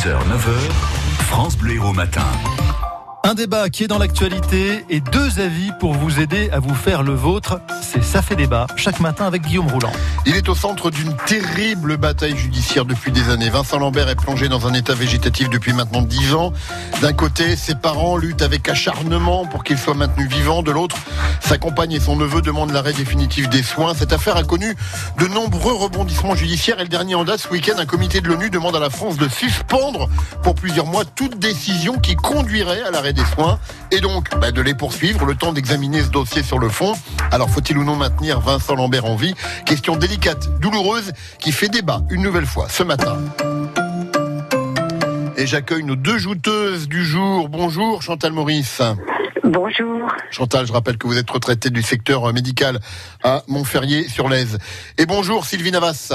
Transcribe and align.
6h, 0.00 0.16
9h, 0.30 0.72
France 1.28 1.58
Bleu 1.58 1.74
Héros 1.74 1.92
Matin. 1.92 2.59
Un 3.22 3.34
débat 3.34 3.68
qui 3.68 3.84
est 3.84 3.86
dans 3.86 3.98
l'actualité 3.98 4.82
et 4.88 5.00
deux 5.00 5.40
avis 5.40 5.72
pour 5.78 5.92
vous 5.92 6.20
aider 6.20 6.48
à 6.52 6.58
vous 6.58 6.74
faire 6.74 7.02
le 7.02 7.12
vôtre. 7.12 7.60
C'est 7.82 8.02
Ça 8.02 8.22
fait 8.22 8.34
débat 8.34 8.66
chaque 8.76 8.98
matin 8.98 9.26
avec 9.26 9.42
Guillaume 9.42 9.68
Rouland. 9.68 9.92
Il 10.24 10.36
est 10.36 10.48
au 10.48 10.54
centre 10.54 10.90
d'une 10.90 11.14
terrible 11.26 11.98
bataille 11.98 12.36
judiciaire 12.36 12.86
depuis 12.86 13.12
des 13.12 13.28
années. 13.28 13.50
Vincent 13.50 13.78
Lambert 13.78 14.08
est 14.08 14.16
plongé 14.16 14.48
dans 14.48 14.66
un 14.66 14.72
état 14.72 14.94
végétatif 14.94 15.50
depuis 15.50 15.74
maintenant 15.74 16.00
dix 16.00 16.34
ans. 16.34 16.52
D'un 17.02 17.12
côté, 17.12 17.56
ses 17.56 17.74
parents 17.74 18.16
luttent 18.16 18.42
avec 18.42 18.68
acharnement 18.68 19.44
pour 19.46 19.64
qu'il 19.64 19.78
soit 19.78 19.94
maintenu 19.94 20.26
vivant. 20.26 20.62
De 20.62 20.70
l'autre, 20.70 20.96
sa 21.40 21.58
compagne 21.58 21.92
et 21.92 22.00
son 22.00 22.16
neveu 22.16 22.40
demandent 22.40 22.72
l'arrêt 22.72 22.94
définitif 22.94 23.50
des 23.50 23.62
soins. 23.62 23.94
Cette 23.94 24.14
affaire 24.14 24.36
a 24.38 24.44
connu 24.44 24.74
de 25.18 25.26
nombreux 25.26 25.74
rebondissements 25.74 26.34
judiciaires 26.34 26.80
et 26.80 26.84
le 26.84 26.88
dernier 26.88 27.16
en 27.16 27.24
date, 27.24 27.40
ce 27.40 27.48
week-end, 27.48 27.78
un 27.78 27.86
comité 27.86 28.20
de 28.22 28.28
l'ONU 28.28 28.50
demande 28.50 28.76
à 28.76 28.80
la 28.80 28.90
France 28.90 29.18
de 29.18 29.28
suspendre 29.28 30.08
pour 30.42 30.54
plusieurs 30.54 30.86
mois 30.86 31.04
toute 31.04 31.38
décision 31.38 31.98
qui 31.98 32.16
conduirait 32.16 32.82
à 32.82 32.90
l'arrêt 32.90 33.09
des 33.12 33.24
soins 33.24 33.58
et 33.90 34.00
donc 34.00 34.30
bah, 34.40 34.50
de 34.50 34.60
les 34.60 34.74
poursuivre 34.74 35.24
le 35.24 35.34
temps 35.34 35.52
d'examiner 35.52 36.02
ce 36.02 36.08
dossier 36.08 36.42
sur 36.42 36.58
le 36.58 36.68
fond. 36.68 36.94
Alors 37.30 37.50
faut-il 37.50 37.78
ou 37.78 37.84
non 37.84 37.96
maintenir 37.96 38.40
Vincent 38.40 38.74
Lambert 38.74 39.04
en 39.04 39.16
vie? 39.16 39.34
Question 39.66 39.96
délicate, 39.96 40.60
douloureuse, 40.60 41.12
qui 41.38 41.52
fait 41.52 41.68
débat 41.68 42.02
une 42.10 42.22
nouvelle 42.22 42.46
fois 42.46 42.68
ce 42.68 42.82
matin. 42.82 43.18
Et 45.36 45.46
j'accueille 45.46 45.84
nos 45.84 45.96
deux 45.96 46.18
jouteuses 46.18 46.88
du 46.88 47.04
jour. 47.04 47.48
Bonjour 47.48 48.02
Chantal 48.02 48.32
Maurice. 48.32 48.82
Bonjour. 49.44 50.06
Chantal, 50.30 50.66
je 50.66 50.72
rappelle 50.72 50.98
que 50.98 51.06
vous 51.06 51.16
êtes 51.16 51.30
retraitée 51.30 51.70
du 51.70 51.82
secteur 51.82 52.32
médical 52.32 52.78
à 53.24 53.42
Montferrier 53.48 54.06
sur 54.06 54.28
l'Aise. 54.28 54.58
Et 54.98 55.06
bonjour 55.06 55.46
Sylvie 55.46 55.72
Navas. 55.72 56.12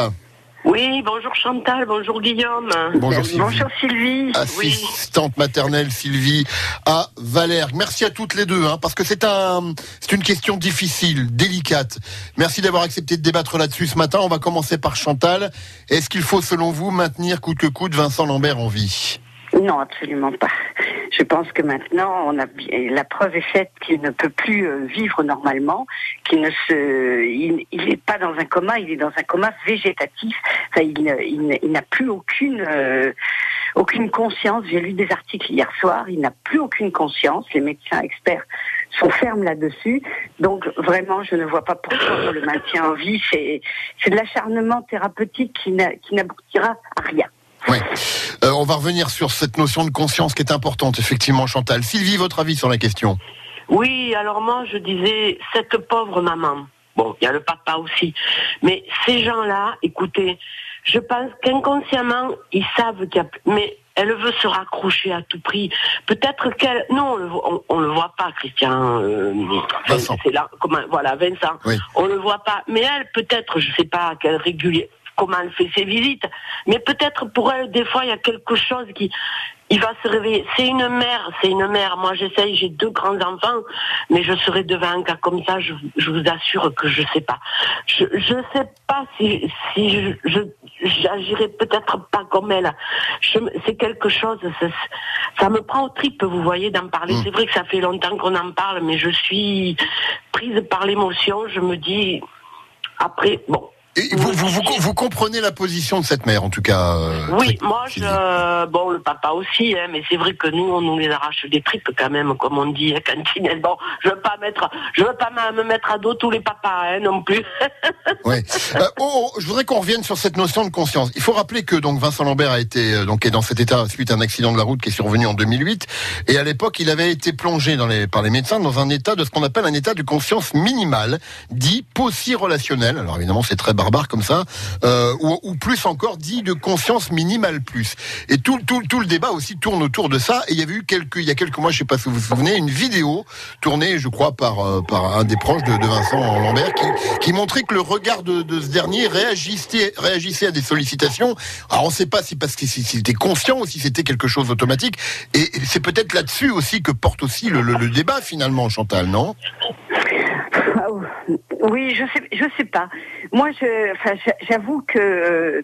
Oui, 0.65 1.03
bonjour 1.05 1.33
Chantal, 1.35 1.85
bonjour 1.85 2.19
Guillaume. 2.21 2.69
Bonjour 2.95 3.23
Sylvie. 3.23 3.39
Bonjour 3.39 3.67
Sylvie. 3.79 4.31
Oui. 4.57 4.67
Assistante 4.67 5.37
maternelle 5.37 5.91
Sylvie 5.91 6.43
à 6.87 7.09
Valère. 7.17 7.67
Merci 7.76 8.03
à 8.03 8.09
toutes 8.09 8.34
les 8.34 8.48
deux, 8.48 8.65
hein, 8.65 8.79
parce 8.81 8.95
que 8.95 9.03
c'est 9.03 9.23
un, 9.23 9.75
c'est 9.99 10.13
une 10.13 10.23
question 10.23 10.57
difficile, 10.57 11.35
délicate. 11.35 11.99
Merci 12.37 12.62
d'avoir 12.62 12.81
accepté 12.81 13.15
de 13.15 13.21
débattre 13.21 13.59
là-dessus 13.59 13.85
ce 13.85 13.98
matin. 13.98 14.20
On 14.23 14.27
va 14.27 14.40
commencer 14.40 14.79
par 14.79 14.95
Chantal. 14.95 15.51
Est-ce 15.90 16.09
qu'il 16.09 16.23
faut, 16.23 16.41
selon 16.41 16.71
vous, 16.71 16.90
maintenir 16.90 17.41
coûte 17.41 17.59
que 17.59 17.68
coûte 17.68 17.93
Vincent 17.93 18.25
Lambert 18.25 18.57
en 18.57 18.68
vie? 18.68 19.20
Non, 19.66 19.80
absolument 19.80 20.32
pas. 20.32 20.49
Je 21.12 21.24
pense 21.24 21.52
que 21.52 21.63
maintenant, 21.63 22.26
on 22.27 22.38
a 22.40 22.46
la 22.71 23.04
preuve 23.04 23.35
est 23.35 23.49
faite 23.54 23.71
qu'il 23.82 23.99
ne 23.99 24.12
peut 24.12 24.30
plus 24.30 24.68
euh, 24.68 24.85
vivre 24.85 25.24
normalement, 25.24 25.88
qu'il 26.24 26.41
ne 26.41 26.52
se, 26.52 27.26
il 27.26 27.66
n'est 27.71 27.98
pas 27.98 28.20
dans 28.20 28.34
un 28.34 28.46
coma, 28.46 28.77
il 28.77 28.91
est 28.91 28.96
dans 28.96 29.12
un 29.18 29.24
coma 29.24 29.52
végétatif. 29.66 30.36
Enfin, 30.70 30.86
il, 30.86 30.99
il, 30.99 31.60
il 31.63 31.71
n'a 31.71 31.82
plus 31.82 32.10
aucune 32.10 32.62
euh, 32.62 33.12
aucune 33.74 34.12
conscience. 34.12 34.66
J'ai 34.70 34.80
lu 34.80 34.93
des 34.93 35.08
articles 35.12 35.52
hier 35.52 35.70
soir. 35.80 36.08
Il 36.10 36.20
n'a 36.20 36.32
plus 36.43 36.60
aucune 36.60 36.91
conscience. 36.91 37.46
Les 37.54 37.62
médecins 37.62 38.02
experts 38.02 38.43
sont 38.99 39.10
fermes 39.10 39.43
là-dessus. 39.43 40.02
Donc 40.40 40.68
vraiment, 40.77 41.24
je 41.24 41.36
ne 41.36 41.46
vois 41.46 41.66
pas 41.66 41.76
pourquoi 41.76 42.18
on 42.27 42.32
le 42.32 42.41
maintient 42.41 42.86
en 42.86 42.93
vie. 42.93 43.20
C'est 43.32 43.62
de 44.10 44.16
l'acharnement 44.16 44.84
thérapeutique 44.84 45.58
qui 45.63 45.71
n'aboutira 45.71 46.77
à 46.98 47.02
rien. 47.02 47.27
Ouais. 47.68 47.82
Euh, 48.44 48.52
on 48.52 48.63
va 48.63 48.76
revenir 48.76 49.10
sur 49.10 49.32
cette 49.32 49.58
notion 49.58 49.85
de 49.85 49.90
conscience 49.90 50.34
qui 50.34 50.41
est 50.44 50.52
importante, 50.52 50.99
effectivement, 50.99 51.48
Chantal. 51.48 51.84
Sylvie, 51.84 52.18
votre 52.18 52.40
avis 52.40 52.55
sur 52.55 52.70
la 52.70 52.77
question? 52.77 53.18
Oui, 53.70 54.13
alors 54.13 54.41
moi, 54.41 54.63
je 54.71 54.77
disais, 54.77 55.40
cette 55.54 55.77
pauvre 55.88 56.21
maman, 56.21 56.68
bon, 56.96 57.16
il 57.20 57.26
y 57.26 57.27
a 57.27 57.32
le 57.32 57.40
papa 57.40 57.77
aussi, 57.77 58.13
mais 58.62 58.84
ces 59.05 59.24
gens-là, 59.24 59.76
écoutez, 59.82 60.38
je 60.84 60.99
pense 60.99 61.32
qu'inconsciemment, 61.41 62.30
ils 62.52 62.66
savent 62.77 63.08
qu'il 63.08 63.21
y 63.21 63.26
a... 63.26 63.27
Mais 63.46 63.77
elle 63.96 64.13
veut 64.13 64.34
se 64.41 64.46
raccrocher 64.46 65.13
à 65.13 65.22
tout 65.24 65.40
prix. 65.40 65.72
Peut-être 66.06 66.52
qu'elle... 66.58 66.86
Non, 66.91 67.18
on 67.46 67.63
on 67.69 67.80
le 67.80 67.88
voit 67.88 68.13
pas, 68.18 68.31
Christian. 68.34 69.00
Euh, 69.02 69.34
Vincent. 69.88 70.18
C'est 70.22 70.34
là, 70.34 70.50
comment, 70.59 70.81
voilà, 70.91 71.16
Vincent. 71.16 71.58
Oui. 71.63 71.78
On 71.96 72.06
le 72.06 72.18
voit 72.18 72.44
pas. 72.44 72.62
Mais 72.68 72.81
elle, 72.81 73.09
peut-être, 73.14 73.59
je 73.59 73.72
sais 73.74 73.86
pas, 73.86 74.14
quelle 74.20 74.36
régulier 74.36 74.90
comment 75.16 75.38
elle 75.42 75.52
fait 75.52 75.70
ses 75.76 75.86
visites. 75.86 76.26
Mais 76.68 76.80
peut-être 76.80 77.26
pour 77.26 77.52
elle, 77.52 77.72
des 77.72 77.86
fois, 77.86 78.03
il 78.03 78.09
y 78.09 78.14
a 78.14 78.18
quelque 78.18 78.56
chose 78.56 78.88
qui, 78.96 79.12
il 79.70 79.80
va 79.80 79.94
se 80.03 80.08
réveiller. 80.08 80.46
C'est 80.56 80.68
une 80.68 80.88
mère, 80.90 81.30
c'est 81.42 81.50
une 81.50 81.68
mère. 81.68 81.98
Moi, 81.98 82.14
j'essaye, 82.14 82.56
j'ai 82.56 82.70
deux 82.70 82.92
grands 82.92 83.20
enfants, 83.20 83.62
mais 84.09 84.24
je 84.24 84.36
serai 84.36 84.64
devant 84.64 85.00
un 85.00 85.04
cas 85.04 85.16
comme 85.16 85.44
ça, 85.44 85.59
je, 85.59 85.74
je 85.98 86.12
vous 86.12 86.24
assure 86.30 86.74
que 86.75 86.88
je 86.88 87.02
sais 87.14 87.22
pas. 87.22 87.40
Je, 87.88 88.06
je 88.14 88.36
sais 88.54 88.70
pas 88.88 89.06
si, 89.18 89.52
si 89.74 89.90
je, 90.24 90.40
j'agirai 90.84 91.48
peut-être 91.48 91.98
pas 92.12 92.25
comme 92.30 92.52
elle. 92.52 92.72
C'est 93.66 93.75
quelque 93.75 94.09
chose, 94.09 94.40
ça, 94.59 94.68
ça 95.40 95.50
me 95.50 95.62
prend 95.62 95.86
au 95.86 95.90
tripes, 95.90 96.24
vous 96.24 96.44
voyez, 96.44 96.70
d'en 96.70 96.88
parler. 96.88 97.16
Mm. 97.16 97.22
C'est 97.24 97.31
vrai 97.31 97.46
que 97.48 97.54
ça 97.54 97.64
fait 97.64 97.81
longtemps 97.81 98.18
qu'on 98.18 98.36
en 98.36 98.52
parle, 98.52 98.81
mais 98.84 99.00
je 99.00 99.09
suis 99.09 99.75
prise 100.31 100.64
par 100.70 100.86
l'émotion. 100.86 101.48
Je 101.48 101.59
me 101.59 101.75
dis, 101.75 102.22
après, 103.00 103.44
bon, 103.48 103.70
Et 103.97 104.16
vous, 104.16 104.31
vous, 104.33 104.47
vous, 104.47 104.61
vous 104.79 104.94
comprenez 104.94 105.39
la 105.39 105.51
position 105.51 106.00
de 106.01 106.06
cette 106.06 106.25
mère, 106.25 106.44
en 106.44 106.50
tout 106.50 106.61
cas. 106.61 106.95
euh, 106.97 107.28
Oui, 107.39 107.57
moi, 107.61 107.85
je, 107.88 108.66
bon, 108.67 108.89
le 108.89 109.00
papa 109.00 109.29
aussi, 109.29 109.73
hein, 109.78 109.88
mais 109.91 110.03
c'est 110.09 110.17
vrai 110.17 110.33
que 110.33 110.47
nous, 110.47 110.66
on 110.66 110.81
nous 110.81 110.97
les 111.00 111.09
arrache 111.09 111.45
des 111.50 111.61
tripes 111.61 111.89
quand 111.97 112.09
même, 112.09 112.35
comme 112.38 112.57
on 112.57 112.66
dit 112.67 112.94
à 112.94 113.00
cantine. 113.00 113.47
Bon, 113.61 113.78
je 114.03 114.09
veux 114.09 114.19
pas 114.19 114.35
mettre, 114.41 114.69
je 114.94 115.03
veux 115.03 115.16
pas 115.17 115.29
me 115.53 115.63
mettre 115.63 115.91
à 115.91 115.97
dos 115.97 116.13
tous 116.13 116.29
les 116.29 116.41
papas, 116.41 116.95
hein, 116.95 117.00
non 117.00 117.23
plus. 117.23 117.44
Ouais. 118.23 118.44
Euh, 118.75 118.88
oh, 119.00 119.29
oh, 119.35 119.39
je 119.39 119.45
voudrais 119.45 119.66
qu'on 119.66 119.79
revienne 119.79 120.03
sur 120.03 120.17
cette 120.17 120.38
notion 120.38 120.63
de 120.66 120.69
conscience. 120.72 121.12
Il 121.16 121.22
faut 121.22 121.31
rappeler 121.33 121.63
que 121.63 121.75
donc 121.75 122.00
Vincent 122.00 122.23
Lambert 122.23 122.51
a 122.51 122.59
été 122.59 122.94
euh, 122.94 123.06
donc 123.06 123.25
est 123.25 123.29
dans 123.31 123.41
cet 123.44 123.59
état 123.59 123.88
suite 123.88 124.09
à 124.12 124.16
un 124.16 124.22
accident 124.22 124.51
de 124.51 124.57
la 124.57 124.63
route 124.63 124.81
qui 124.81 124.89
est 124.89 124.91
survenu 124.91 125.27
en 125.27 125.33
2008 125.33 125.85
et 126.27 126.38
à 126.38 126.44
l'époque 126.44 126.79
il 126.79 126.89
avait 126.89 127.12
été 127.12 127.33
plongé 127.33 127.77
dans 127.77 127.85
les 127.88 128.07
par 128.07 128.23
les 128.23 128.31
médecins 128.31 128.59
dans 128.59 128.79
un 128.79 128.89
état 128.89 129.16
de 129.16 129.23
ce 129.23 129.29
qu'on 129.29 129.44
appelle 129.44 129.66
un 129.66 129.73
état 129.73 129.94
de 129.94 130.01
conscience 130.01 130.53
minimale, 130.56 131.19
dit 131.51 131.85
relationnel. 132.35 132.97
Alors 132.97 133.17
évidemment 133.17 133.44
c'est 133.44 133.56
très 133.56 133.73
barbare 133.85 134.07
comme 134.07 134.23
ça, 134.23 134.46
euh, 134.84 135.13
ou, 135.22 135.56
plus 135.56 135.85
encore 135.85 136.18
dit 136.18 136.41
de 136.41 136.53
conscience 136.53 137.12
minimale 137.12 137.62
plus. 137.62 137.94
Et 138.29 138.38
tout 138.40 138.59
tout 138.66 139.00
le 139.00 139.06
débat 139.06 139.29
aussi 139.29 139.57
tourne 139.57 139.84
autour 139.84 140.09
de 140.09 140.18
ça. 140.18 140.44
Et 140.47 140.53
il 140.53 140.59
y 140.59 140.63
avait 140.63 140.73
eu 140.73 140.84
quelques 140.84 141.18
il 141.18 141.23
y 141.23 141.31
a 141.31 141.35
quelques 141.35 141.59
mois, 141.59 141.72
je 141.72 141.79
sais 141.79 141.85
pas 141.85 141.97
si 141.97 142.06
vous 142.06 142.16
vous 142.16 142.35
souvenez, 142.35 142.56
une 142.56 142.69
vidéo 142.69 143.25
tournée, 143.62 144.00
je 144.00 144.07
crois 144.07 144.31
par 144.31 144.59
euh, 144.59 144.81
par 144.81 145.18
un 145.18 145.24
des 145.24 145.38
proches 145.38 145.63
de, 145.63 145.85
Vincent 145.85 146.40
Lambert 146.40 146.74
qui 147.22 147.31
montrait 147.31 147.62
que 147.62 147.75
le 147.75 147.81
regard 147.81 148.24
de, 148.24 148.44
ce 148.59 148.68
dernier 148.68 149.07
réagissait, 149.07 149.94
réagissait 149.97 150.47
à 150.47 150.51
des 150.51 150.63
sollicitations. 150.63 151.35
Alors 151.69 151.84
on 151.84 151.90
ne 151.90 151.94
sait 151.94 152.07
pas 152.07 152.24
si 152.24 152.35
parce 152.35 152.56
qu'il 152.56 152.68
s'il 152.68 153.00
était 153.00 153.13
conscient 153.13 153.59
ou 153.59 153.66
si 153.68 153.79
c'était 153.79 154.03
quelque 154.03 154.28
chose 154.28 154.47
d'automatique. 154.47 154.97
Et 155.35 155.51
c'est 155.63 155.79
peut-être 155.79 156.13
là-dessus 156.13 156.50
aussi 156.50 156.81
que 156.81 156.91
porte 156.91 157.22
aussi 157.22 157.50
le 157.50 157.90
débat 157.90 158.22
finalement, 158.22 158.68
Chantal, 158.69 159.06
non? 159.07 159.35
Oui, 161.62 161.96
je 161.96 162.06
sais, 162.06 162.28
je 162.31 162.46
sais 162.57 162.66
pas. 162.66 162.90
Moi, 163.31 163.50
j'avoue 164.50 164.81
que, 164.81 165.63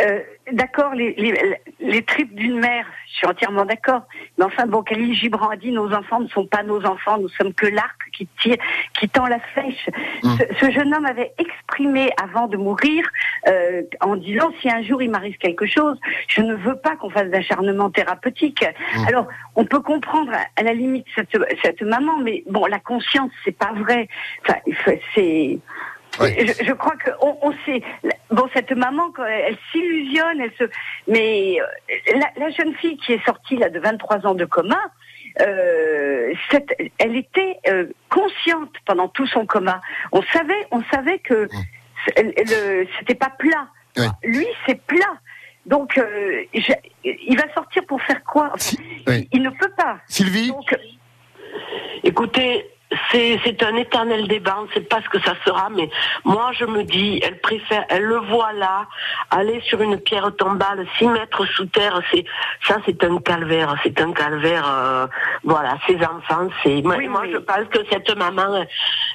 euh, 0.00 0.20
d'accord, 0.52 0.94
les, 0.94 1.14
les, 1.14 1.34
les 1.80 2.02
tripes 2.02 2.34
d'une 2.34 2.58
mère, 2.58 2.86
je 3.10 3.16
suis 3.18 3.26
entièrement 3.26 3.64
d'accord. 3.64 4.02
Mais 4.36 4.44
enfin, 4.44 4.66
bon, 4.66 4.82
Khalil 4.82 5.14
Gibran 5.14 5.48
a 5.48 5.56
dit, 5.56 5.70
nos 5.72 5.92
enfants 5.92 6.20
ne 6.20 6.28
sont 6.28 6.46
pas 6.46 6.62
nos 6.62 6.84
enfants, 6.84 7.18
nous 7.18 7.28
sommes 7.30 7.52
que 7.54 7.66
l'arc 7.66 7.98
qui 8.12 8.28
tire, 8.40 8.56
qui 8.98 9.08
tend 9.08 9.26
la 9.26 9.40
flèche. 9.40 9.88
Mm. 10.22 10.28
Ce, 10.38 10.66
ce 10.66 10.70
jeune 10.70 10.94
homme 10.94 11.06
avait 11.06 11.32
exprimé 11.38 12.10
avant 12.22 12.46
de 12.48 12.56
mourir, 12.56 13.08
euh, 13.48 13.82
en 14.00 14.16
disant, 14.16 14.50
si 14.60 14.70
un 14.70 14.82
jour 14.82 15.02
il 15.02 15.10
m'arrive 15.10 15.36
quelque 15.38 15.66
chose, 15.66 15.98
je 16.28 16.42
ne 16.42 16.54
veux 16.54 16.76
pas 16.76 16.96
qu'on 16.96 17.10
fasse 17.10 17.28
d'acharnement 17.30 17.90
thérapeutique. 17.90 18.64
Mm. 18.96 19.08
Alors, 19.08 19.26
on 19.56 19.64
peut 19.64 19.80
comprendre 19.80 20.32
à- 20.56 20.62
la 20.62 20.74
limite 20.74 21.06
cette, 21.14 21.36
cette 21.62 21.82
maman, 21.82 22.18
mais 22.18 22.42
bon, 22.46 22.66
la 22.66 22.78
conscience, 22.78 23.30
c'est 23.44 23.56
pas 23.56 23.72
vrai. 23.74 24.08
Enfin, 24.42 24.58
c'est. 25.14 25.58
Je, 26.26 26.64
je 26.64 26.72
crois 26.72 26.96
que 26.96 27.10
on, 27.20 27.38
on 27.42 27.52
sait. 27.64 27.82
Bon, 28.30 28.48
cette 28.54 28.72
maman, 28.72 29.10
quand 29.12 29.24
elle, 29.24 29.44
elle 29.48 29.58
s'illusionne, 29.72 30.40
elle 30.40 30.52
se. 30.58 30.64
Mais 31.06 31.56
euh, 31.60 32.16
la, 32.18 32.30
la 32.46 32.50
jeune 32.50 32.74
fille 32.74 32.96
qui 32.98 33.12
est 33.12 33.24
sortie 33.24 33.56
là 33.56 33.68
de 33.70 33.78
23 33.78 34.26
ans 34.26 34.34
de 34.34 34.44
coma, 34.44 34.80
euh, 35.40 36.32
cette- 36.50 36.74
elle 36.98 37.16
était 37.16 37.58
euh, 37.68 37.86
consciente 38.10 38.72
pendant 38.86 39.08
tout 39.08 39.26
son 39.26 39.46
coma. 39.46 39.80
On 40.12 40.22
savait, 40.32 40.66
on 40.70 40.82
savait 40.92 41.18
que 41.20 41.48
le- 42.16 42.86
c'était 42.98 43.14
pas 43.14 43.30
plat. 43.38 43.68
Lui, 44.24 44.46
c'est 44.66 44.80
plat. 44.86 45.18
Donc, 45.66 45.98
euh, 45.98 46.44
je- 46.54 46.72
il 47.04 47.36
va 47.36 47.52
sortir 47.52 47.84
pour 47.86 48.00
faire 48.02 48.22
quoi? 48.24 48.46
Enfin, 48.46 48.58
Si- 48.58 48.78
oui. 49.06 49.28
il, 49.32 49.38
il 49.38 49.42
ne 49.42 49.50
peut 49.50 49.72
pas. 49.76 49.98
Sylvie? 50.06 50.48
Donc, 50.48 50.74
Écoutez, 52.04 52.64
c'est 53.10 53.38
c'est 53.44 53.62
un 53.62 53.76
éternel 53.76 54.26
débat. 54.28 54.56
On 54.60 54.62
ne 54.64 54.72
sait 54.72 54.80
pas 54.80 55.00
ce 55.02 55.08
que 55.08 55.20
ça 55.22 55.34
sera, 55.44 55.68
mais 55.70 55.90
moi 56.24 56.50
je 56.58 56.64
me 56.64 56.84
dis, 56.84 57.20
elle 57.22 57.38
préfère, 57.40 57.84
elle 57.90 58.02
le 58.04 58.16
voit 58.18 58.52
là, 58.54 58.86
aller 59.30 59.60
sur 59.68 59.80
une 59.82 59.98
pierre 59.98 60.30
tombale, 60.36 60.86
s'y 60.96 61.06
mettre 61.06 61.44
sous 61.46 61.66
terre. 61.66 62.00
C'est 62.10 62.24
ça, 62.66 62.76
c'est 62.86 63.02
un 63.04 63.18
calvaire. 63.18 63.74
C'est 63.82 64.00
un 64.00 64.12
calvaire. 64.12 64.64
euh, 64.66 65.06
voilà, 65.44 65.76
ses 65.86 65.96
enfants. 65.96 66.48
C'est 66.62 66.82
moi, 66.82 66.96
Oui, 66.96 67.08
moi, 67.08 67.22
oui. 67.24 67.30
je 67.32 67.38
pense 67.38 67.66
que 67.70 67.78
cette 67.90 68.14
maman, 68.16 68.64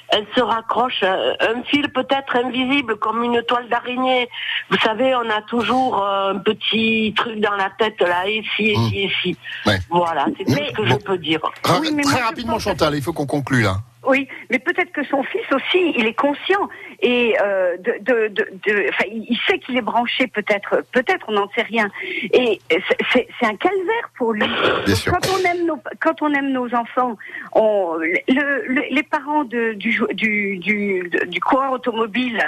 elle 0.08 0.26
se 0.36 0.40
raccroche 0.40 1.02
à 1.02 1.14
un 1.40 1.62
fil 1.64 1.88
peut-être 1.90 2.36
invisible 2.36 2.96
comme 2.96 3.22
une 3.22 3.42
toile 3.42 3.68
d'araignée. 3.68 4.28
Vous 4.70 4.78
savez, 4.78 5.14
on 5.16 5.28
a 5.30 5.42
toujours 5.42 6.02
euh, 6.02 6.32
un 6.34 6.38
petit 6.38 7.12
truc 7.16 7.40
dans 7.40 7.54
la 7.56 7.70
tête 7.78 8.00
là, 8.00 8.28
ici, 8.28 8.72
ici, 8.72 9.04
ici. 9.06 9.36
Ouais. 9.66 9.78
Voilà, 9.90 10.26
c'est 10.38 10.44
tout 10.44 10.52
ce 10.52 10.72
que 10.72 10.82
bon. 10.82 10.88
je 10.88 10.94
peux 11.04 11.18
dire. 11.18 11.40
Ra- 11.64 11.78
Oui, 11.80 11.90
mais 11.94 12.02
Très 12.02 12.18
moi, 12.20 12.26
rapidement, 12.28 12.58
Chantal, 12.58 12.94
il 12.94 13.02
faut 13.02 13.12
qu'on 13.12 13.26
conclue. 13.26 13.63
Oui, 14.06 14.28
mais 14.50 14.58
peut-être 14.58 14.92
que 14.92 15.04
son 15.04 15.22
fils 15.22 15.44
aussi, 15.52 15.92
il 15.96 16.06
est 16.06 16.14
conscient 16.14 16.68
et 17.00 17.36
euh, 17.42 17.76
de, 17.78 17.94
de, 18.00 18.28
de, 18.28 18.48
de- 18.66 18.86
enfin, 18.90 19.04
il 19.10 19.38
sait 19.46 19.58
qu'il 19.58 19.76
est 19.76 19.82
branché, 19.82 20.26
peut-être, 20.26 20.82
peut-être, 20.92 21.24
on 21.28 21.32
n'en 21.32 21.48
sait 21.50 21.62
rien. 21.62 21.88
Et 22.32 22.60
c'est- 23.12 23.26
un 23.42 23.56
calvaire 23.56 24.10
pour 24.16 24.32
lui. 24.32 24.40
Donc, 24.86 24.88
sûr. 24.96 25.12
Quand 25.12 25.28
on 25.34 25.44
aime 25.50 25.66
nos, 25.66 25.78
quand 26.00 26.22
on 26.22 26.32
aime 26.32 26.50
nos 26.50 26.74
enfants, 26.74 27.16
on, 27.52 27.94
le, 27.98 28.64
le- 28.68 28.84
les 28.90 29.02
parents 29.02 29.44
de, 29.44 29.74
du, 29.74 30.00
du, 30.14 30.58
du, 30.58 31.10
du 31.26 31.40
coureur 31.40 31.72
automobile, 31.72 32.40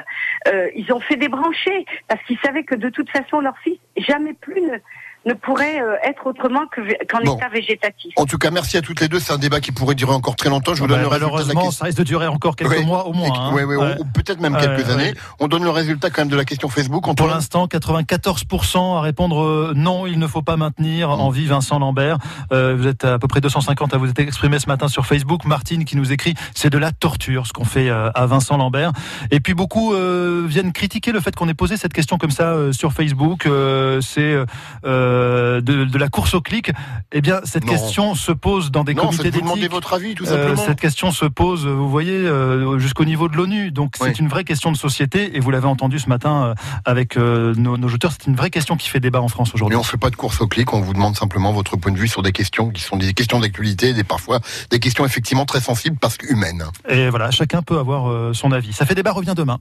euh, 0.49 0.69
ils 0.75 0.91
ont 0.93 1.01
fait 1.01 1.17
débrancher 1.17 1.85
parce 2.09 2.23
qu'ils 2.25 2.39
savaient 2.39 2.65
que 2.65 2.75
de 2.75 2.89
toute 2.89 3.11
façon 3.11 3.41
leur 3.41 3.59
fils 3.59 3.79
jamais 3.97 4.33
plus 4.35 4.61
ne, 4.63 4.79
ne 5.27 5.35
pourrait 5.35 5.81
euh, 5.81 5.97
être 6.09 6.27
autrement 6.27 6.63
qu'en 6.75 7.19
Bon. 7.25 7.37
état 7.37 7.49
végétatif. 7.49 8.13
En 8.17 8.25
tout 8.27 8.39
cas, 8.39 8.51
merci 8.51 8.77
à 8.77 8.81
toutes 8.83 9.01
les 9.01 9.09
deux. 9.09 9.19
C'est 9.21 9.33
un 9.33 9.39
débat 9.39 9.61
qui 9.61 9.73
pourrait 9.73 9.95
durer 9.97 10.13
encore 10.15 10.37
très 10.37 10.49
longtemps. 10.49 10.75
Je 10.75 10.81
vous 10.81 10.87
Bah, 10.87 10.95
donne 10.95 11.03
le 11.03 11.09
résultat 11.09 11.43
de 11.43 11.55
la 11.65 11.71
ça 11.73 11.85
risque 11.87 11.99
de 11.99 12.05
durer 12.05 12.27
encore 12.29 12.55
quelques 12.57 12.79
Oui. 12.79 12.85
mois 12.87 13.07
au 13.07 13.13
moins. 13.13 13.29
hein. 13.37 13.51
Oui, 13.53 13.63
oui, 13.65 13.75
ou- 13.77 13.81
Ouais. 13.81 13.97
ou 13.99 14.05
peut-être 14.05 14.41
même 14.41 14.55
Ouais, 14.55 14.61
quelques 14.61 14.87
ouais. 14.87 14.93
années. 14.93 15.15
On 15.41 15.49
donne 15.49 15.65
le 15.65 15.71
résultat 15.71 16.11
quand 16.11 16.23
même 16.23 16.29
de 16.31 16.37
la 16.37 16.45
question 16.45 16.69
Facebook. 16.69 17.05
Pour 17.17 17.27
l'instant, 17.27 17.67
94% 17.67 18.97
à 18.97 19.01
répondre 19.01 19.43
euh, 19.43 19.73
non, 19.75 20.07
il 20.07 20.19
ne 20.19 20.27
faut 20.27 20.43
pas 20.43 20.57
maintenir 20.57 21.11
en 21.11 21.31
vie 21.31 21.47
Vincent 21.47 21.79
Lambert. 21.79 22.19
Euh, 22.53 22.77
vous 22.79 22.87
êtes 22.87 23.05
à 23.05 23.19
peu 23.19 23.27
près 23.29 23.41
250 23.41 23.95
à 23.95 23.99
vous 23.99 24.09
être 24.09 24.19
exprimé 24.21 24.59
ce 24.59 24.69
matin 24.69 24.89
sur 24.89 25.07
Facebook. 25.07 25.45
Martine 25.45 25.85
qui 25.85 25.97
nous 25.97 26.13
écrit, 26.13 26.35
c'est 26.55 26.71
de 26.71 26.79
la 26.79 26.93
torture 26.93 27.47
ce 27.47 27.53
qu'on 27.53 27.65
fait 27.65 27.89
euh, 27.91 28.11
à 28.15 28.27
Vincent 28.27 28.57
Lambert. 28.57 28.93
Et 29.31 29.41
puis 29.41 29.55
beaucoup 29.55 29.93
euh, 29.95 30.45
viennent 30.47 30.73
critiquer 30.73 31.11
le 31.13 31.21
fait 31.21 31.35
qu'on 31.35 31.49
ait 31.49 31.55
posé 31.55 31.77
cette 31.77 31.93
question 31.93 32.17
comme 32.19 32.31
ça 32.31 32.51
euh, 32.53 32.73
sur 32.73 32.93
Facebook. 32.93 33.47
Euh, 33.47 34.01
c'est 34.01 34.37
euh, 34.85 35.16
de, 35.61 35.85
de 35.85 35.99
la 35.99 36.09
course 36.09 36.35
au 36.35 36.41
clic. 36.41 36.71
Eh 37.13 37.21
bien, 37.21 37.41
cette 37.45 37.65
Non. 37.65 37.73
question 37.73 38.15
se 38.15 38.33
pose 38.33 38.71
dans 38.71 38.85
des 38.85 38.95
Non, 38.95 39.07
comités 39.07 39.31
d'éthique. 39.31 39.71
votre 39.71 39.93
avis, 39.95 40.15
tout 40.15 40.25
Euh, 40.25 40.29
simplement. 40.29 40.63
cette 40.67 40.81
question 40.81 41.11
se 41.11 41.25
pose, 41.27 41.67
vous 41.67 41.89
voyez, 41.91 42.13
euh, 42.17 42.79
jusqu'au 42.79 43.05
niveau 43.05 43.29
de 43.29 43.37
l'ONU. 43.37 43.71
Donc 43.71 43.95
Oui. 44.01 44.09
c'est 44.11 44.19
une 44.19 44.29
vraie 44.29 44.45
question 44.45 44.71
de 44.73 44.77
société. 44.77 45.37
Et 45.37 45.41
vous 45.41 45.51
l'avez 45.51 45.67
entendu 45.67 45.99
ce 45.99 46.09
matin 46.09 46.45
euh, 46.47 46.55
avec 46.85 47.17
euh, 47.17 47.55
nos, 47.57 47.77
nos 47.77 47.89
auteurs, 47.89 48.13
c'est 48.13 48.27
une 48.27 48.37
vraie 48.37 48.51
question 48.51 48.77
qui 48.77 48.89
fait 48.89 49.01
débat 49.01 49.21
en 49.21 49.29
France 49.29 49.49
Mais 49.51 49.55
aujourd'hui. 49.57 49.77
on 49.77 49.83
fait 49.83 49.97
pas 49.97 50.11
de 50.11 50.17
course 50.17 50.41
au 50.41 50.47
clic, 50.49 50.73
on 50.73 50.81
vous 50.81 50.93
demande 50.95 51.17
simplement 51.17 51.53
votre 51.53 51.77
point 51.77 51.93
de 51.93 51.99
vue 51.99 52.09
sur 52.09 52.23
des 52.23 52.33
questions 52.33 52.71
qui 52.71 52.83
sont 52.83 52.97
des 52.97 53.13
questions 53.15 53.41
d'actualité, 53.41 53.93
des 53.95 54.05
parfois 54.05 54.41
des 54.71 54.79
questions 54.81 55.05
effectivement 55.05 55.45
très 55.47 55.61
sensibles 55.61 55.97
parce 56.01 56.17
qu'humaines. 56.17 56.65
Et 56.89 57.09
voilà, 57.11 57.31
chacun 57.31 57.63
peut 57.63 57.79
avoir 57.79 58.11
euh, 58.11 58.33
son 58.33 58.53
avis. 58.53 58.73
Ça 58.73 58.85
fait 58.87 58.95
débat 58.95 59.13
revient 59.13 59.35
demain. 59.37 59.59